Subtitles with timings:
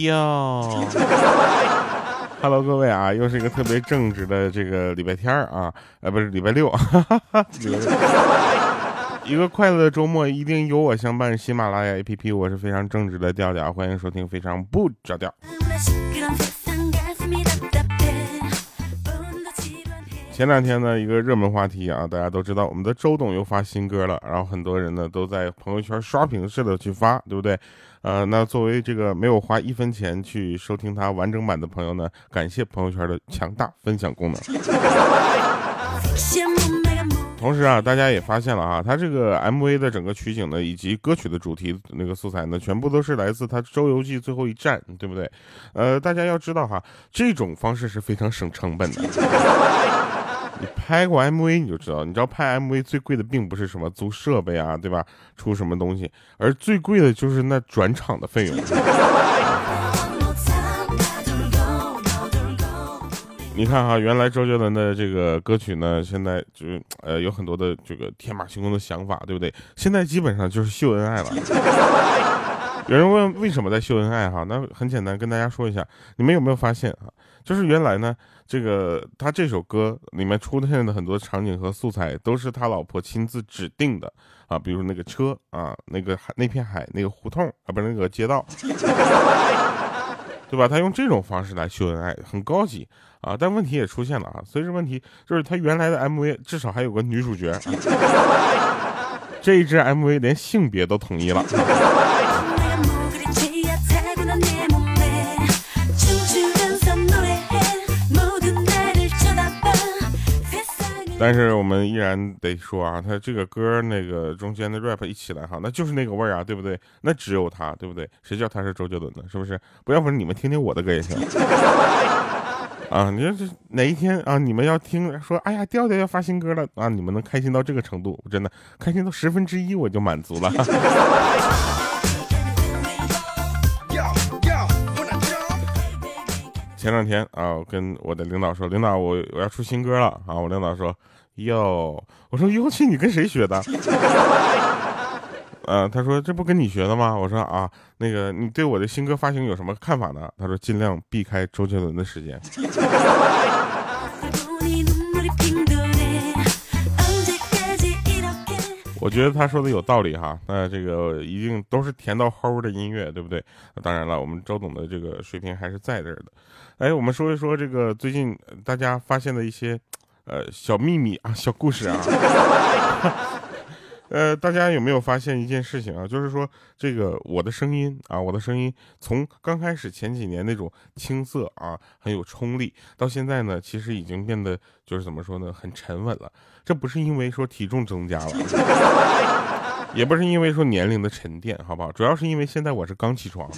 [0.00, 0.82] 哟，
[2.40, 5.70] Hello，各位啊，又是一个特别正直的这个礼拜天啊，
[6.00, 7.46] 呃，不是礼拜六，哈哈哈
[9.24, 11.36] 一个快乐的周末一定有我相伴。
[11.36, 15.30] 喜马拉雅 APP，我是非常正直的调调，欢迎收听非常不着调。
[20.32, 27.58] 前两天呢，一个热门话题啊，大家都知道，我们的周董又发新歌了，然后很多人呢都在朋友圈刷屏似的去发，对不对？
[28.02, 34.40] 呃，那作为这个没有花一分钱去收听他完整版的朋友呢，感谢朋友圈的强大分享功能。
[37.38, 45.30] 同时啊，大家也发现了啊，他这个 MV 的整个取景呢，以及歌曲的主题那个素材呢，全部都是来自他《周游记》最后一站，对不对？
[45.72, 49.02] 呃，大家要知道哈，这种方式是非常省成本的。
[50.90, 55.06] 你拍过 MV 你就知道，你知道拍 MV 最贵的并不是什么租设备啊，对吧？
[55.36, 58.56] 出什么东西，而最贵的就是那转场的费用。
[63.54, 66.66] 你看哈，原来周杰伦的这个歌曲呢，现在就
[67.02, 69.54] 呃有很多的这个天马行空的想法，对不对？
[69.76, 71.30] 现在基本上就是秀恩爱了。
[72.90, 74.44] 有人问为什么在秀恩爱哈？
[74.48, 77.06] 那很简单，跟大家说一下，你们有没有发现啊？
[77.44, 78.16] 就是原来呢。
[78.48, 84.12] 这个他这首歌里面出现的很多场景和素材都是他老婆亲自指定的
[84.48, 88.44] 啊，比如那个车啊，那个海那片海那个胡同啊，不是那个街道，
[90.50, 90.66] 对吧？
[90.66, 92.88] 他用这种方式来秀恩爱，很高级
[93.20, 93.36] 啊。
[93.38, 97.56] 但问题也出现了啊，所以这问题就是他原来的 MV 至少还有个女主角，
[99.40, 101.40] 这一支 MV 连性别都统一了。
[111.20, 116.80] 但是我们依然得说啊，他这个歌那个中间的 rap 一起来哈，那就是那个味儿啊，对不对？
[117.02, 118.08] 那只有他，对不对？
[118.22, 119.60] 谁叫他是周杰伦的，是不是？
[119.84, 121.14] 不要不是你们听听我的歌也行
[122.88, 123.10] 啊。
[123.10, 130.50] 你说这哪一天啊，你们要听说，哎呀，调调要发新歌了啊，你们能开心到这个程度，真的开心到十分之一我就满足了。
[136.80, 140.96] 前两天啊，我跟我的领导说，领导我我要出新歌了啊，我领导说。
[141.36, 143.62] 哟，我说哟去，你跟谁学的？
[145.64, 147.16] 呃， 他说这不跟你学的吗？
[147.16, 150.30] 我说啊，那个你对我的新歌发行有什么看法呢？
[150.38, 152.38] 他说尽量避开周杰伦的时间。
[159.00, 163.42] 我觉得他说的有道理哈，那这个一定都是甜到齁的音乐，对不对？
[163.82, 166.26] 当然了，我们周董的这个水平还是在这儿的。
[166.78, 169.80] 哎，我们说一说这个最近大家发现的一些。
[170.24, 171.96] 呃，小秘密啊，小故事啊，
[174.10, 176.04] 呃，大家有没有发现一件事情啊？
[176.06, 186.30] 就是说，这个我的声音啊，我的声音从刚开始前几年那种青涩啊，很有冲力，到现在呢，其实已经变得就是怎么说呢，很沉稳了。
[186.64, 188.30] 这不是因为说体重增加了，
[189.94, 191.92] 也不是因为说年龄的沉淀，好不好？
[191.92, 193.48] 主要是因为现在我是刚起床，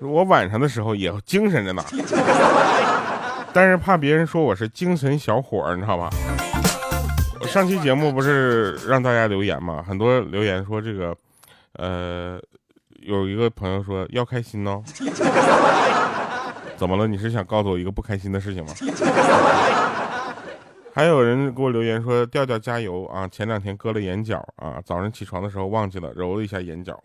[0.00, 1.84] 我晚上的时候也精神着呢。
[3.54, 6.10] 但是怕别人说我是精神小伙儿，你知道吧？
[7.44, 9.84] 我上期节目不是让大家留言吗？
[9.86, 11.14] 很多留言说这个，
[11.74, 12.40] 呃，
[13.02, 14.82] 有一个朋友说要开心哦。
[16.78, 17.06] 怎么了？
[17.06, 18.72] 你是想告诉我一个不开心的事情吗？
[20.94, 23.28] 还有人给我留言说调调加油啊！
[23.28, 26.98] 前两天割了眼角啊，早上起床的时候忘记了揉了一下眼角，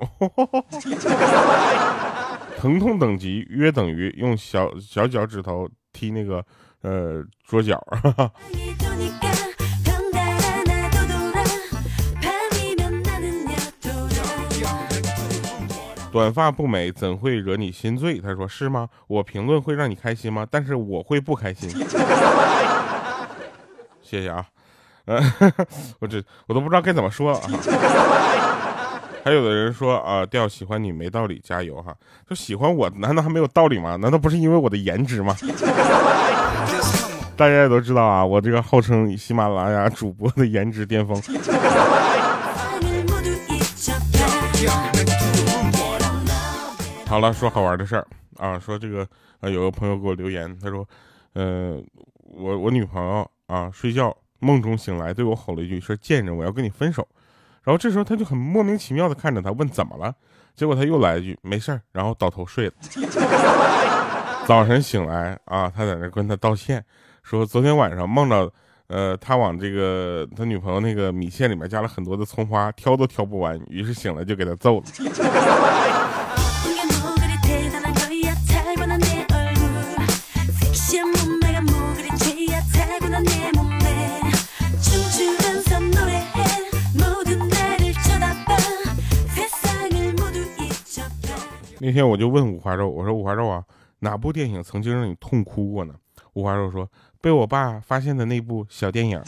[2.57, 5.67] 疼痛等级约等于用小小脚趾头。
[5.91, 6.45] 踢那个
[6.81, 7.83] 呃桌角，
[16.11, 18.19] 短发不美怎会惹你心醉？
[18.19, 18.89] 他说是吗？
[19.07, 20.45] 我评论会让你开心吗？
[20.49, 21.69] 但是我会不开心。
[24.01, 24.43] 谢谢啊，
[25.05, 25.21] 呃，
[25.99, 27.39] 我这我都不知道该怎么说了。
[29.23, 31.93] 还有的人说啊，调喜欢你没道理，加油哈！
[32.27, 33.95] 就喜欢我，难道还没有道理吗？
[33.97, 35.35] 难道不是因为我的颜值吗？
[37.37, 41.21] 大家也都知道啊，我这个号称喜马拉雅主播的颜值巅峰。
[47.09, 48.05] 好了，说好玩的事儿
[48.37, 49.01] 啊，说这个
[49.41, 50.87] 啊，有个朋友给我留言，他说，
[51.33, 51.81] 呃，
[52.21, 57.07] 我我女朋友啊，睡觉梦中醒来对我吼了一句，说贱人，我要跟你分手。
[57.63, 60.13] 然后这时候他就很莫名其妙的看着他，问怎么了？
[60.53, 62.73] 结果他又来一句没事儿，然后倒头睡了。
[64.45, 66.85] 早晨醒来啊，他在那跟他道歉，
[67.23, 68.47] 说昨天晚上梦到，
[68.85, 74.85] 呃，他往这个他女朋友那个米线里面加了很多的葱花，挑都挑不完，于是醒了就给他揍了。
[91.81, 93.63] 那天我就问五花肉，我说五花肉啊，
[93.99, 95.93] 哪部电影曾经让你痛哭过呢？
[96.33, 96.89] 五花肉说，
[97.21, 99.21] 被我爸发现的那部小电影。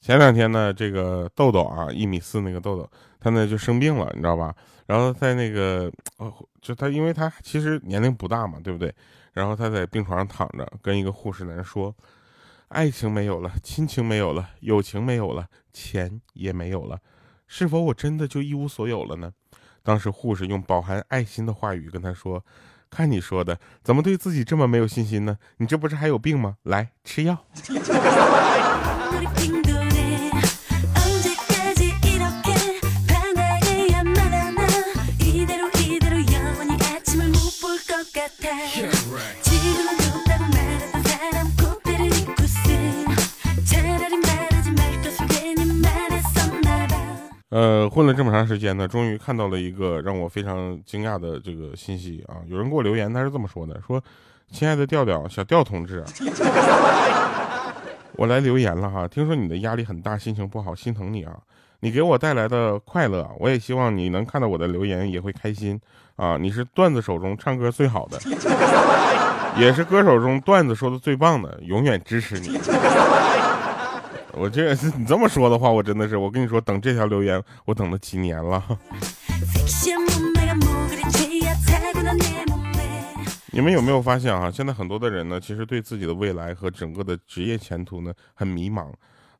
[0.00, 4.54] 前两天呢，这个豆豆啊，一米四那个豆豆，他呢就生病了，你知道吧？
[4.84, 5.90] 然后在那个，
[6.60, 8.94] 就他，因为他其实年龄不大嘛，对不对？
[9.32, 11.94] 然后他在病床上躺着，跟一个护士在那说
[12.68, 17.00] ：“爱情没有了，亲情没有了，友情没有了，钱也没有了，
[17.46, 19.32] 是否我真的就一无所有了呢？”
[19.82, 22.44] 当时护士用饱含爱心的话语跟他说
[22.88, 25.38] ：“看你说的，怎么对自己这么没有信心呢？
[25.56, 26.58] 你这不是还有病吗？
[26.62, 27.44] 来吃药。
[47.92, 52.40] ”混了这么长时间呢，终于看到了一个让我非常惊讶的这个信息啊！
[52.48, 54.02] 有人给我留言，他是这么说的：说，
[54.50, 56.02] 亲爱的调调小调同志，
[58.16, 59.06] 我来留言了哈。
[59.06, 61.36] 听说你的压力很大，心情不好，心疼你啊！
[61.80, 65.78] 你给我带来的快乐，我也希望你能看到我的留言也会开心
[66.16, 66.38] 啊！
[66.40, 68.18] 你是段子手中唱歌最好的，
[69.60, 72.58] 也是歌手中段子说的最棒的，永远支持你。
[74.34, 78.62] 我这是 你这么说的话，我真的是我跟你说，等这条留言我等了几年了。
[83.54, 84.50] 你们有没有发现啊？
[84.50, 88.90] 现在很多的人呢，其实对自己的未来和整个的职业前途呢很迷茫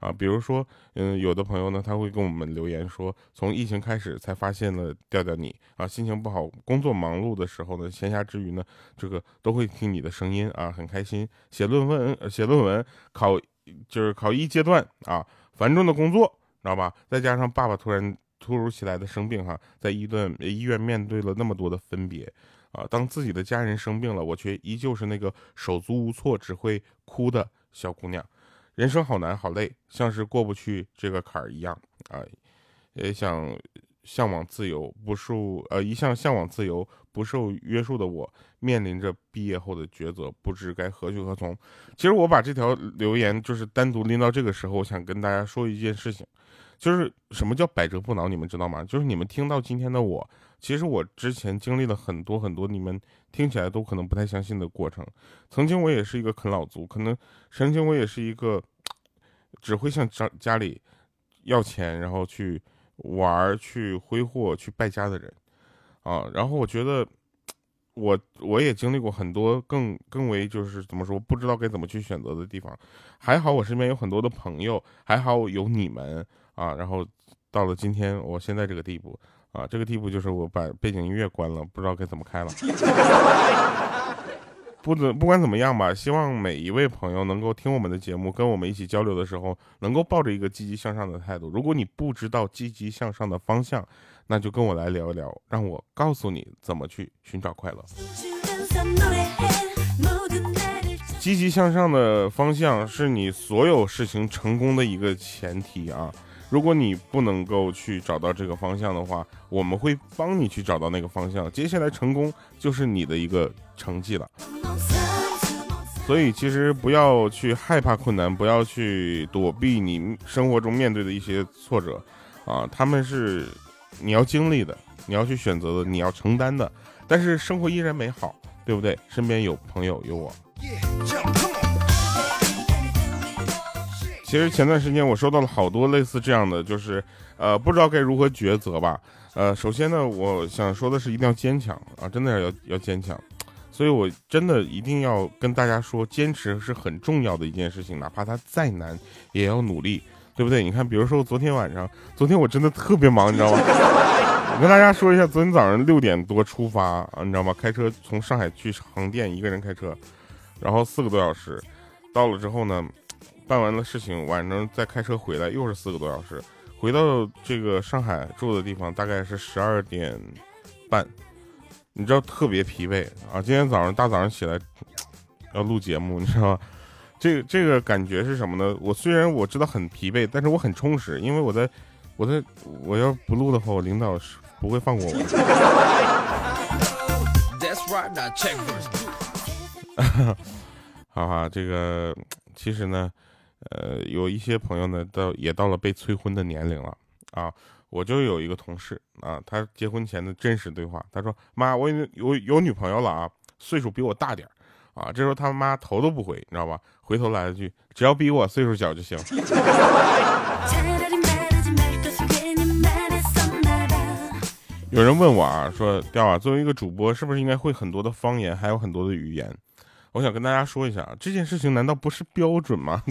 [0.00, 0.12] 啊。
[0.12, 8.62] 比如说，嗯，有的朋友呢，他会跟我们留言说，从疫情开始才发现了调调你啊，心情不好，工作忙碌的时候呢，闲暇之余呢，
[8.98, 11.26] 这个都会听你的声音啊，很开心。
[11.50, 13.40] 写论文，写论文，考。
[13.88, 16.26] 就是考一阶段啊，繁重的工作，
[16.62, 16.92] 知道吧？
[17.08, 22.30] 再加上爸爸突然突如其来的生病哈，在医院医院面对了那么多的分别
[22.72, 28.24] 啊，当自己的家人生病了，我却依旧是那个手足无措、只会哭的小姑娘。
[28.74, 31.78] 人生好难好累，像是过不去这个坎儿一样
[32.10, 32.22] 啊，
[32.94, 33.56] 也想。
[34.04, 41.56] 向往自由不受呃一向向往自由不受约束的我，面临着毕业后的抉择，不知该何去何从。
[41.96, 46.26] 其实我把这条留言就是单独拎到这个时候，我想跟大家说一件事情，
[46.78, 48.82] 就是什么叫百折不挠，你们知道吗？
[48.84, 50.28] 就是你们听到今天的我，
[50.58, 53.00] 其实我之前经历了很多很多你们
[53.30, 55.06] 听起来都可能不太相信的过程。
[55.50, 57.16] 曾经我也是一个啃老族，可能
[57.50, 58.62] 曾经我也是一个
[59.60, 60.80] 只会向家家里
[61.44, 62.60] 要钱，然后去。
[63.02, 65.32] 玩去挥霍去败家的人，
[66.02, 67.06] 啊，然后我觉得，
[67.94, 72.76] 我我也经历过很多更更为就是怎么说不知道该怎么去选择的地方，
[73.18, 77.06] 还好我身边有很多的朋友，还好有你们啊，然后
[77.50, 79.18] 到了今天我现在这个地步
[79.52, 82.50] 啊，这个地步就是我把背景音乐关了，不知道该怎么开了。
[84.82, 91.48] 不怎不管怎么样吧，希望每一位朋友能够听我们的节目，跟我们一起交流的时候，能够抱着一个积极向上的态度。
[91.48, 93.86] 如果你不知道积极向上的方向，
[94.26, 97.84] 那就跟我来聊一聊，让我告诉你怎么去寻找快乐。
[101.20, 106.12] 积极向上的方向是你所有事情成功的一个前提啊。
[106.52, 111.50] 如果你不能够去找到这个方向的话，我们会帮你去找到那个方向。
[111.50, 114.30] 接下来成功就是你的一个成绩了。
[116.06, 121.98] 所以其实不要去害怕困难，不要去躲避你生活中面对的一些挫折，
[122.44, 123.46] 啊，他们是
[123.98, 126.70] 你要经历的，你要去选择的，你要承担的。
[127.08, 128.34] 但是生活依然美好，
[128.66, 128.98] 对不对？
[129.08, 130.30] 身边有朋友，有我。
[134.32, 137.04] 其实前段时间我收到了好多类似这样的，就是，
[137.36, 138.98] 呃，不知道该如何抉择吧。
[139.34, 143.14] 呃，首先呢，我想说的是一定要坚强啊，真的要要坚强。
[143.70, 148.98] 所以我真的一定要跟大家说，坚持是很重要的一件事情，哪怕它再难，
[149.32, 150.02] 也要努力，
[150.34, 150.64] 对不对？
[150.64, 151.86] 你看，比如说昨天晚上，
[152.16, 153.58] 昨天我真的特别忙，你知道吗？
[153.60, 157.54] 我跟大家说一下，昨天早上六点多出发啊，你知道吗？
[157.60, 159.94] 开车从上海去横店，一个人开车，
[160.58, 161.62] 然后四个多小时，
[162.14, 162.82] 到了之后呢。
[163.46, 166.42] 办完了事情，晚上再开车回来，又是四个多小时。
[166.78, 170.18] 回到这个上海住的地方，大概是十二点
[170.90, 171.06] 半。
[171.92, 173.42] 你知道特别疲惫啊！
[173.42, 174.58] 今天早上大早上起来
[175.54, 176.58] 要录节目，你知道吗？
[177.20, 178.74] 这个这个感觉是什么呢？
[178.80, 181.68] 我虽然我知道很疲惫，但是我很充实，因为我在
[182.16, 182.42] 我在
[182.82, 185.12] 我要不录的话，我领导是不会放过我。
[191.10, 192.16] 好哈，这个
[192.62, 193.10] 其实呢。
[193.70, 196.98] 呃，有一些朋友呢，到也到了被催婚的年龄了
[197.30, 197.48] 啊，
[197.90, 204.48] 我就有一个同事啊，他结婚前的真实对话，他说：“妈，我有有有女朋友了啊，岁数比我大点
[204.94, 206.76] 啊。”这时候他妈头都不回，你知道吧？
[207.02, 209.16] 回头来了句：“只要比我岁数小就行。
[214.90, 219.56] ”有人问我啊，说调啊，作为一个主播，是不是应该会很多的方言，还有很多的语言？
[220.12, 223.02] 我想跟大家说一下，这件事情难道不是标准吗？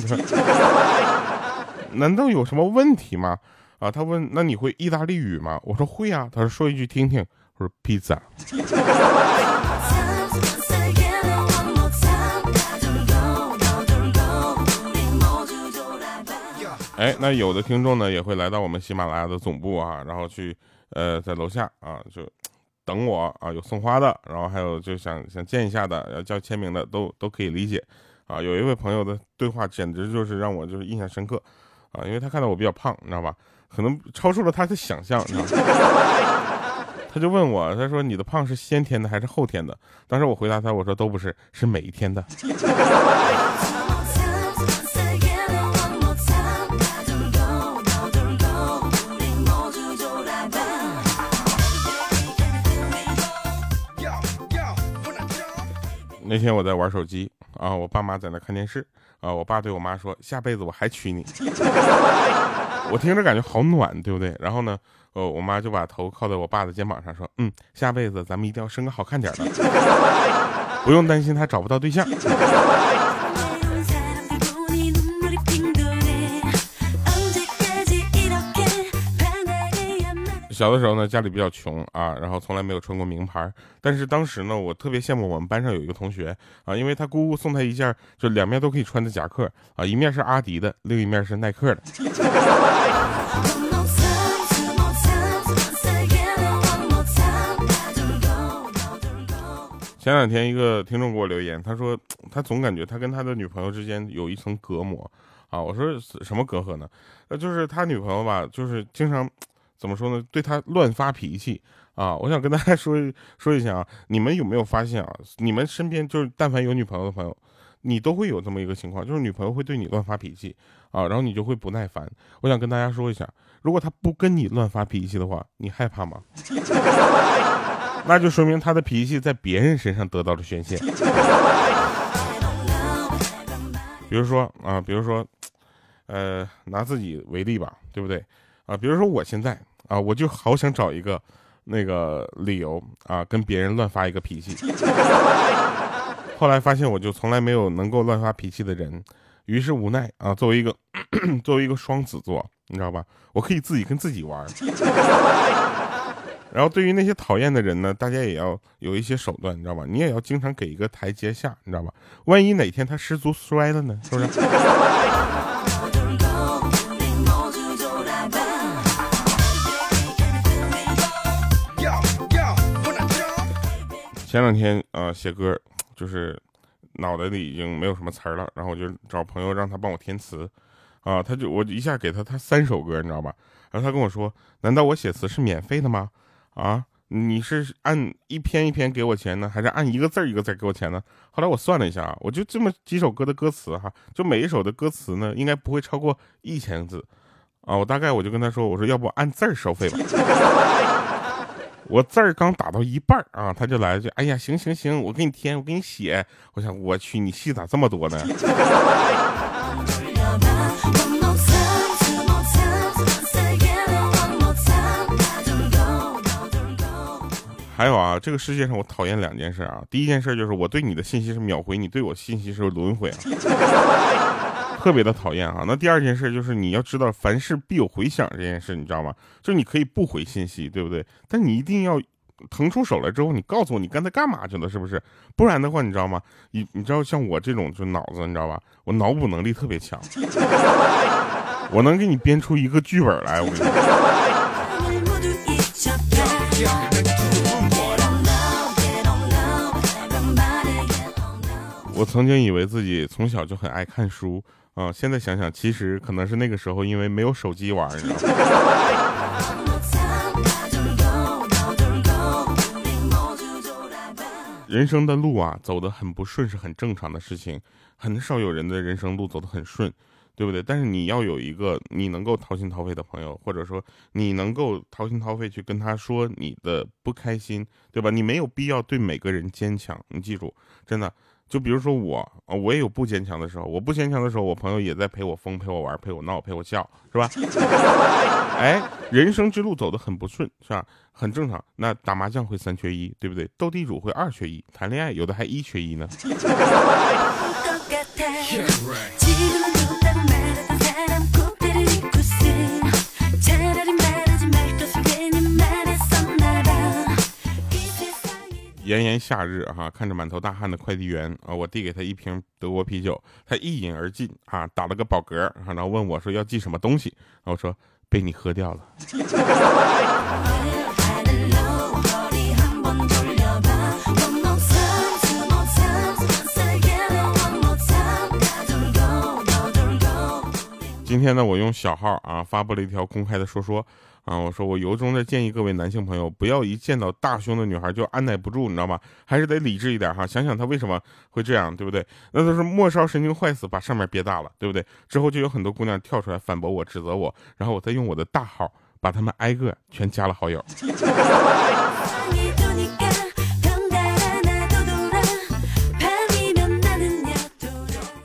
[1.93, 3.37] 难道有什么问题吗？
[3.79, 5.59] 啊，他问，那你会意大利语吗？
[5.63, 6.29] 我说会啊。
[6.31, 7.25] 他说说一句听听。
[7.57, 8.21] 我说披萨。
[16.97, 20.55] 哎，那有的听众呢，也会来到我们喜马拉雅的总部啊，然后去。
[20.93, 22.21] 呃，在楼下啊，就
[22.85, 27.83] 等我啊，有送花的，然后还有就想想见一下的，要叫签名的，都都可以理解
[28.27, 28.41] 啊。
[28.41, 31.41] 有一位朋友的对话简直就是让我就是印象深刻
[31.91, 33.33] 啊，因为他看到我比较胖，你知道吧？
[33.67, 35.47] 可能超出了他的想象，你知道吗？
[37.13, 39.77] 他就问我，他说你的胖是先天的还是后天的？
[40.07, 42.23] 当时我回答他，我说都不是，是每一天的。
[56.23, 58.85] 那天我在玩手机啊，我爸妈在那看电视
[59.19, 61.25] 啊，我爸对我妈说：“下辈子我还娶你。”
[62.91, 64.35] 我听着感觉好暖，对不对？
[64.39, 64.77] 然后呢，
[65.13, 69.45] 呃，我妈就把头靠在我爸的肩膀上说：“嗯，下辈子咱们一定要生个好看点的，
[70.83, 72.05] 不用担心他找不到对象。”
[80.61, 83.51] 小的时候呢，家里比较穷啊，然后从来没有穿过名牌。
[83.81, 91.81] 但是当时呢，我特别羡慕我们班上有一个同学啊，因为他姑姑送他一件就两面都可以穿的夹克啊，一面是阿迪的，另一面是耐克的。
[99.97, 101.97] 前两天一个听众给我留言，他说
[102.29, 105.11] 他总感觉他跟他的女朋友之间有一层隔膜
[105.49, 105.59] 啊。
[105.59, 106.87] 我说什么隔阂呢？
[107.29, 109.27] 那就是他女朋友吧，就是经常。
[109.81, 110.23] 怎么说呢？
[110.29, 111.59] 对他乱发脾气
[111.95, 112.15] 啊！
[112.15, 112.95] 我想跟大家 说
[113.39, 115.11] 说一下啊，你们有没有发现啊？
[115.37, 117.35] 你们身边就是但凡有女朋友的朋友，
[117.81, 120.55] 你都会有这么一个情况，就是女朋友会对你乱发脾气
[120.91, 122.07] 啊，然后你就会不耐烦。
[122.41, 123.27] 我想跟大家说一下，
[123.63, 126.21] 如果他不跟你乱发脾气的话，你害怕吗？
[128.05, 130.77] 那就说明他的脾气在别人身上得到了宣泄。
[134.07, 135.25] 比如说啊，比如说，
[136.05, 138.23] 呃，拿自己为例吧，对不对
[138.67, 138.77] 啊？
[138.77, 139.59] 比如说我现在。
[139.91, 141.21] 啊，我就好想找一个
[141.65, 144.55] 那个理由啊，跟别人乱发一个脾气。
[146.39, 149.03] 后来发现，我就从来没有能够乱发脾气的人，
[149.47, 150.73] 于是无奈啊，作为一个
[151.43, 153.03] 作为一个双子座，你知道吧？
[153.33, 154.47] 我可以自己跟自己玩。
[156.53, 159.83] 然后对于那些讨厌的人呢，大家也要有一些手段，你知道吧？
[159.85, 161.93] 你也要经常给一个台阶下，你知道吧？
[162.25, 163.99] 万一哪天他失足摔了呢？
[164.09, 164.39] 是不是？
[174.31, 175.59] 前两天啊，写歌
[175.93, 176.41] 就是
[176.93, 180.49] 脑袋里已经没有什么词儿了，然后我就找朋友让他帮我填词，
[181.01, 183.35] 啊，他就我一下给他他三首歌，你知道吧？
[183.71, 184.33] 然后他跟我说
[184.63, 186.11] ：“难道我写词是免费的吗？
[186.53, 197.05] 啊，你是按一篇一篇给我钱呢，还是按一个字一个字给我钱呢？”后来我算了一下啊，我就这么几首歌的歌词哈，就每一首的歌词呢，应该不会超过一千字，
[197.65, 199.97] 啊，我大概我就跟他说：“我说要不按字儿收费吧。”
[201.87, 208.17] 我字儿刚打到一半啊，他就来了句：“哎呀，行行行，我给你填，我给你写。”我想，我去，你戏咋这么多呢？
[217.75, 219.81] 还有啊，这个世界上我讨厌两件事啊。
[219.89, 223.17] 第一件事就是我对你的信息是秒回，你对我信息是轮回啊。
[224.81, 225.63] 特别的讨厌啊！
[225.67, 229.13] 那第二件事就是你要知道，凡事必有回响这件事，你知道吗？
[229.43, 231.05] 就你可以不回信息，对不对？
[231.27, 232.01] 但你一定要
[232.49, 234.99] 腾出手来之后，你告诉我你刚才干嘛去了，是不是？
[235.35, 236.19] 不然的话，你知道吗？
[236.49, 238.59] 你你知道像我这种就脑子，你知道吧？
[238.83, 240.01] 我脑补能力特别强，
[241.69, 243.39] 我能给你编出一个剧本来。
[243.39, 243.67] 我跟你说
[251.93, 254.43] 我曾经以为自己从小就很爱看书。
[254.75, 258.71] 啊，现在想想，其实可能是那个时候，因为没有手机玩，你知道吗？
[264.69, 267.59] 人生的路啊，走得很不顺是很正常的事情，
[267.97, 269.91] 很少有人的人生路走得很顺，
[270.33, 270.63] 对不对？
[270.63, 278.09] 但是你要有一个你能够掏心掏肺的朋友，或者说你能够掏心掏肺去跟他说你的不开心，对吧？
[278.09, 281.13] 你没有必要对每个人坚强，你记住，真的。
[281.51, 283.65] 就比如说我，我也有不坚强的时候。
[283.65, 287.29] 我不坚强的时候，我朋友也在陪我疯、陪我玩、陪我闹、陪我笑，是吧？
[288.57, 288.81] 哎，
[289.11, 290.85] 人生之路走得很不顺，是吧？
[291.11, 291.61] 很正常。
[291.75, 293.49] 那打麻将会三缺一，对不对？
[293.57, 296.07] 斗地主会二缺一，谈恋爱有的还一缺一呢。
[308.91, 317.73] 炎炎夏日哈，看着满头大汗的快递员啊，我递给他一瓶德国啤酒，他一饮而尽啊，打了个饱嗝，然后问我说要寄什么东西，然后我说
[318.09, 318.81] 被你喝掉了。
[331.05, 333.87] 今天呢，我用小号啊发布了一条公开的说说。
[334.25, 338.99] 啊，我说我由衷的建议各位男性朋友，不要一见到大胸的女孩就按耐不住，你知道吗？
[339.25, 341.01] 还是得理智一点哈，想想她为什么
[341.31, 342.05] 会这样，对不对？
[342.31, 344.85] 那都是末梢神经坏死，把上面憋大了，对不对？
[345.09, 350.63] 之后就有很多姑娘跳出来反驳我、指责我，然后我再用我的大号把他们挨个全加了好友。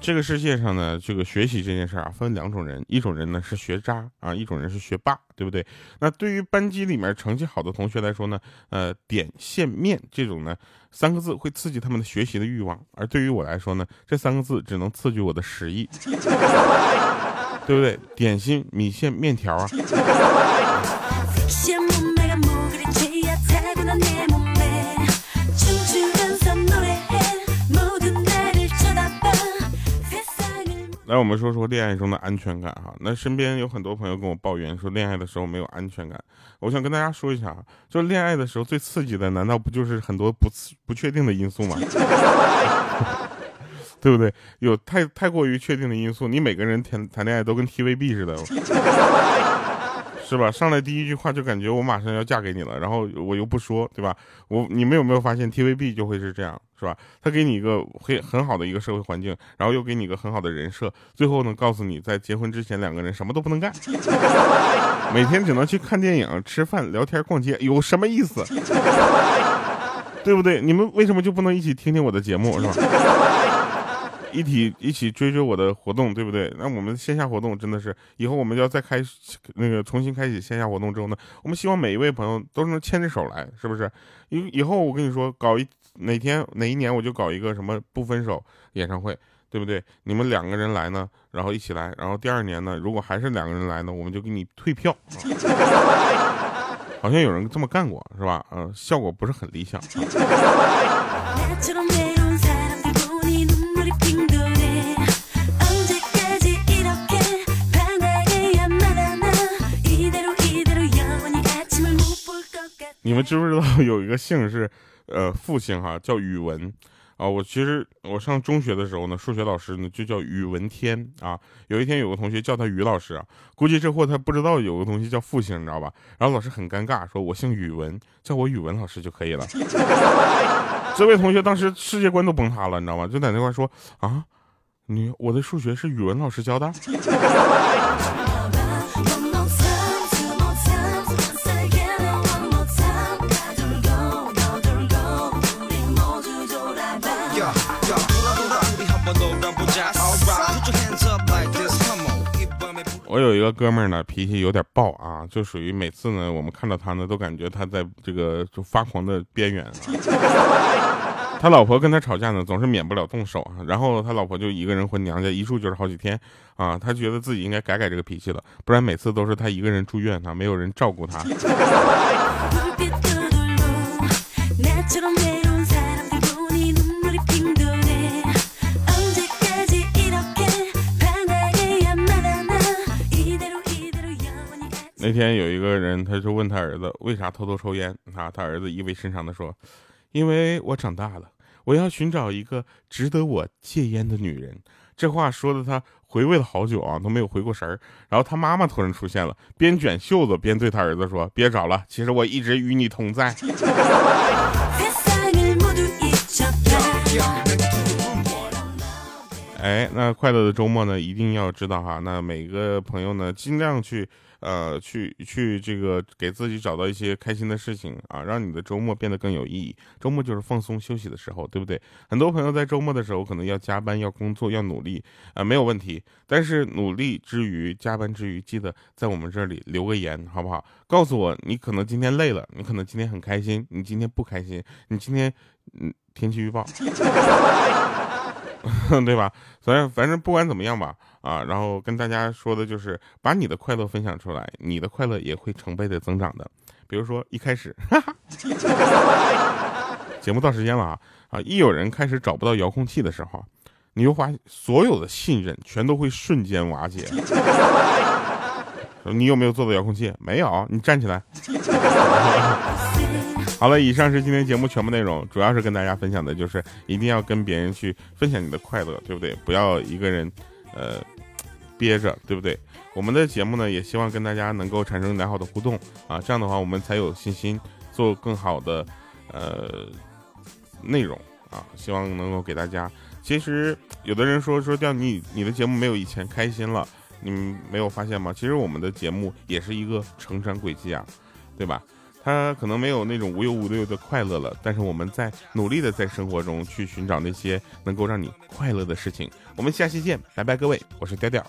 [0.07, 5.67] 这个世界上呢，这个学习这件事啊，分两种人，一种人呢是学渣啊，一种人是学霸，对不对？
[5.99, 8.39] 那对于班级里面成绩好的同学来说呢，
[8.71, 10.55] 呃，点线面这种呢
[10.93, 15.85] 三个字会刺激他们的学习的欲望，而对于我来说呢，这三个字只能刺激我的食欲，
[17.67, 17.99] 对不对？
[18.15, 19.67] 点心、米线、面条啊。
[31.17, 32.95] 来，我们说说恋爱中的安全感哈。
[33.01, 36.23] 那身边有很多朋友跟我抱怨说，恋爱的时候没有安全感。
[36.61, 37.57] 我想跟大家说一下，
[37.89, 40.49] 就恋爱的时候最刺激的，难道不就是很多不
[40.85, 41.77] 不确定的因素吗？
[43.99, 44.33] 对不对？
[44.59, 48.37] 有太太过于确定的因素，你每个人谈谈恋爱都跟 TVB 似的。
[50.29, 50.51] 是吧？
[50.51, 54.15] 上来第一句话就感觉我马上要嫁给你了，然后我又不说，对吧？
[54.49, 56.97] 我你们有没有发现 TVB 就会是这样，是吧？
[57.23, 63.73] 他给你一个很很好的一个社会环境，然后又给你一个很好的人设，最后呢告诉你在结婚之前两个人什么都不能干，
[65.15, 68.45] 每天只能去看电影、吃饭、聊天、逛街，有什么意思？
[70.25, 70.61] 对不对？
[70.61, 72.75] 你们为什么就不能一起听听我的节目，是吧？
[74.33, 76.53] 一起一起追追我的活动，对不对？
[76.59, 79.01] 那我们线下活动真的是以后我们就要再开
[79.55, 83.91] 那个重新开启线下活动之后呢，我们希望每一位朋友都能牵着手来，是不是？
[84.29, 85.67] 以以后我跟你说，搞一
[85.99, 89.17] 哪天哪一年我就搞一个什么不分手演唱会，
[89.51, 89.83] 对不对？
[90.05, 94.97] 你们两个人来呢，然后一起来，然后第二年呢，如果还是两个人来呢，我们就给你退票。
[97.03, 98.45] 好像有人这么干过，是吧？
[98.51, 99.81] 嗯，效果不是很理想。
[113.03, 114.69] 你们知不知道有一个姓是，
[115.07, 116.73] 呃，复姓哈，叫语文，
[117.17, 121.39] 啊，我其实我上中学的时候呢，数学老师呢就叫宇文天啊。
[121.69, 123.23] 有一天有个同学叫他于老师，
[123.55, 125.93] 估计这货他不知道有个东西叫复姓，你知道吧？
[126.19, 129.47] 然后老师很尴尬，说我姓宇文，叫我语文老师就可以了。
[130.97, 133.07] 这位同学当时世界观都崩塌了，你知道吗？
[133.07, 134.25] 就在那块说啊，
[134.87, 136.73] 你我的数学是语文老师教的。
[153.09, 159.65] 我有一个哥们儿呢，脾气有点暴啊，就属于每次呢，我们看到他呢，都感觉他在这个就发狂的边缘。
[161.39, 166.19] 他老婆跟他吵架呢，总是免不了动手啊，然后他老婆就一个人回娘家，一住就是好几天
[166.57, 166.79] 啊。
[166.79, 171.23] 他觉得自己应该改改这个脾气了，不然每次都是他一个人住院啊，没有人照顾他。
[185.07, 188.29] 那天有一个人，他就问他儿子为啥偷偷抽烟啊？
[188.29, 189.57] 他儿子意味深长的说
[190.11, 191.31] ：“因为我长大了，
[191.63, 194.61] 我要寻找一个值得我戒烟的女人。”
[194.97, 197.79] 这话说的他回味了好久啊，都没有回过神儿。
[198.09, 203.33] 然后他妈妈突然出现了，边卷袖子边对他儿子说：“别找了，其实我一直与你同在。”
[209.63, 212.01] 哎，那快乐的周末呢，一定要知道哈。
[212.01, 214.09] 那每个朋友呢，尽量去。
[214.41, 219.75] 呃，去去这个给自己找到一些开心的事情啊，让你的周末变得更有意义。
[220.01, 221.81] 周末就是放松休息的时候，对不对？
[222.09, 225.03] 很多朋友在周末的时候可能要加班、要工作、要努力
[225.35, 226.03] 啊，没有问题。
[226.27, 230.65] 但是努力之余、加班之余，记得在我们这里留个言，好不好？
[230.87, 235.33] 告诉我你可能今天累了，你可能今天很开心，你今天不开心，你今天
[235.81, 236.65] 嗯，天气预报。
[239.05, 239.33] 对吧？
[239.63, 246.49] 反正反正不管怎么样吧，啊，然后跟大家说的就是把你的快乐分享出来，你的快乐也会成倍的增长的。
[246.89, 247.75] 比如说一开始，
[250.21, 250.99] 节目到时间了啊
[251.31, 251.41] 啊！
[251.41, 253.45] 一有人开始找不到遥控器的时候，
[253.95, 257.09] 你就发现所有的信任全都会瞬间瓦解。
[259.15, 260.13] 你有没有做到遥控器？
[260.19, 261.23] 没有，你站起来。
[263.59, 269.35] 好了，以上是今天节目全部内容，主要是跟大家分享的就是一定要跟别人去分享你的快乐，对不对？
[269.47, 270.31] 不要一个人，
[270.75, 271.03] 呃，
[271.79, 272.59] 憋着，对不对？
[272.95, 277.59] 我们的节目呢，也希望跟大家能够产生良好的互动啊，这样的话我们才有信心
[277.93, 278.87] 做更好的
[279.33, 279.87] 呃
[280.83, 281.19] 内容
[281.51, 282.91] 啊，希望能够给大家。
[283.23, 286.87] 其实有的人说说掉你你的节目没有以前开心了，
[287.21, 288.35] 你们没有发现吗？
[288.35, 291.05] 其实我们的节目也是一个成长轨迹啊，
[291.57, 291.83] 对吧？
[292.27, 299.31] 他可能没有那种无忧无虑的快乐了，但是我们在努力的在生活中去寻找那些能够让你快乐的事情。
[299.55, 301.47] 我们下期见，拜拜，各位，我是调调。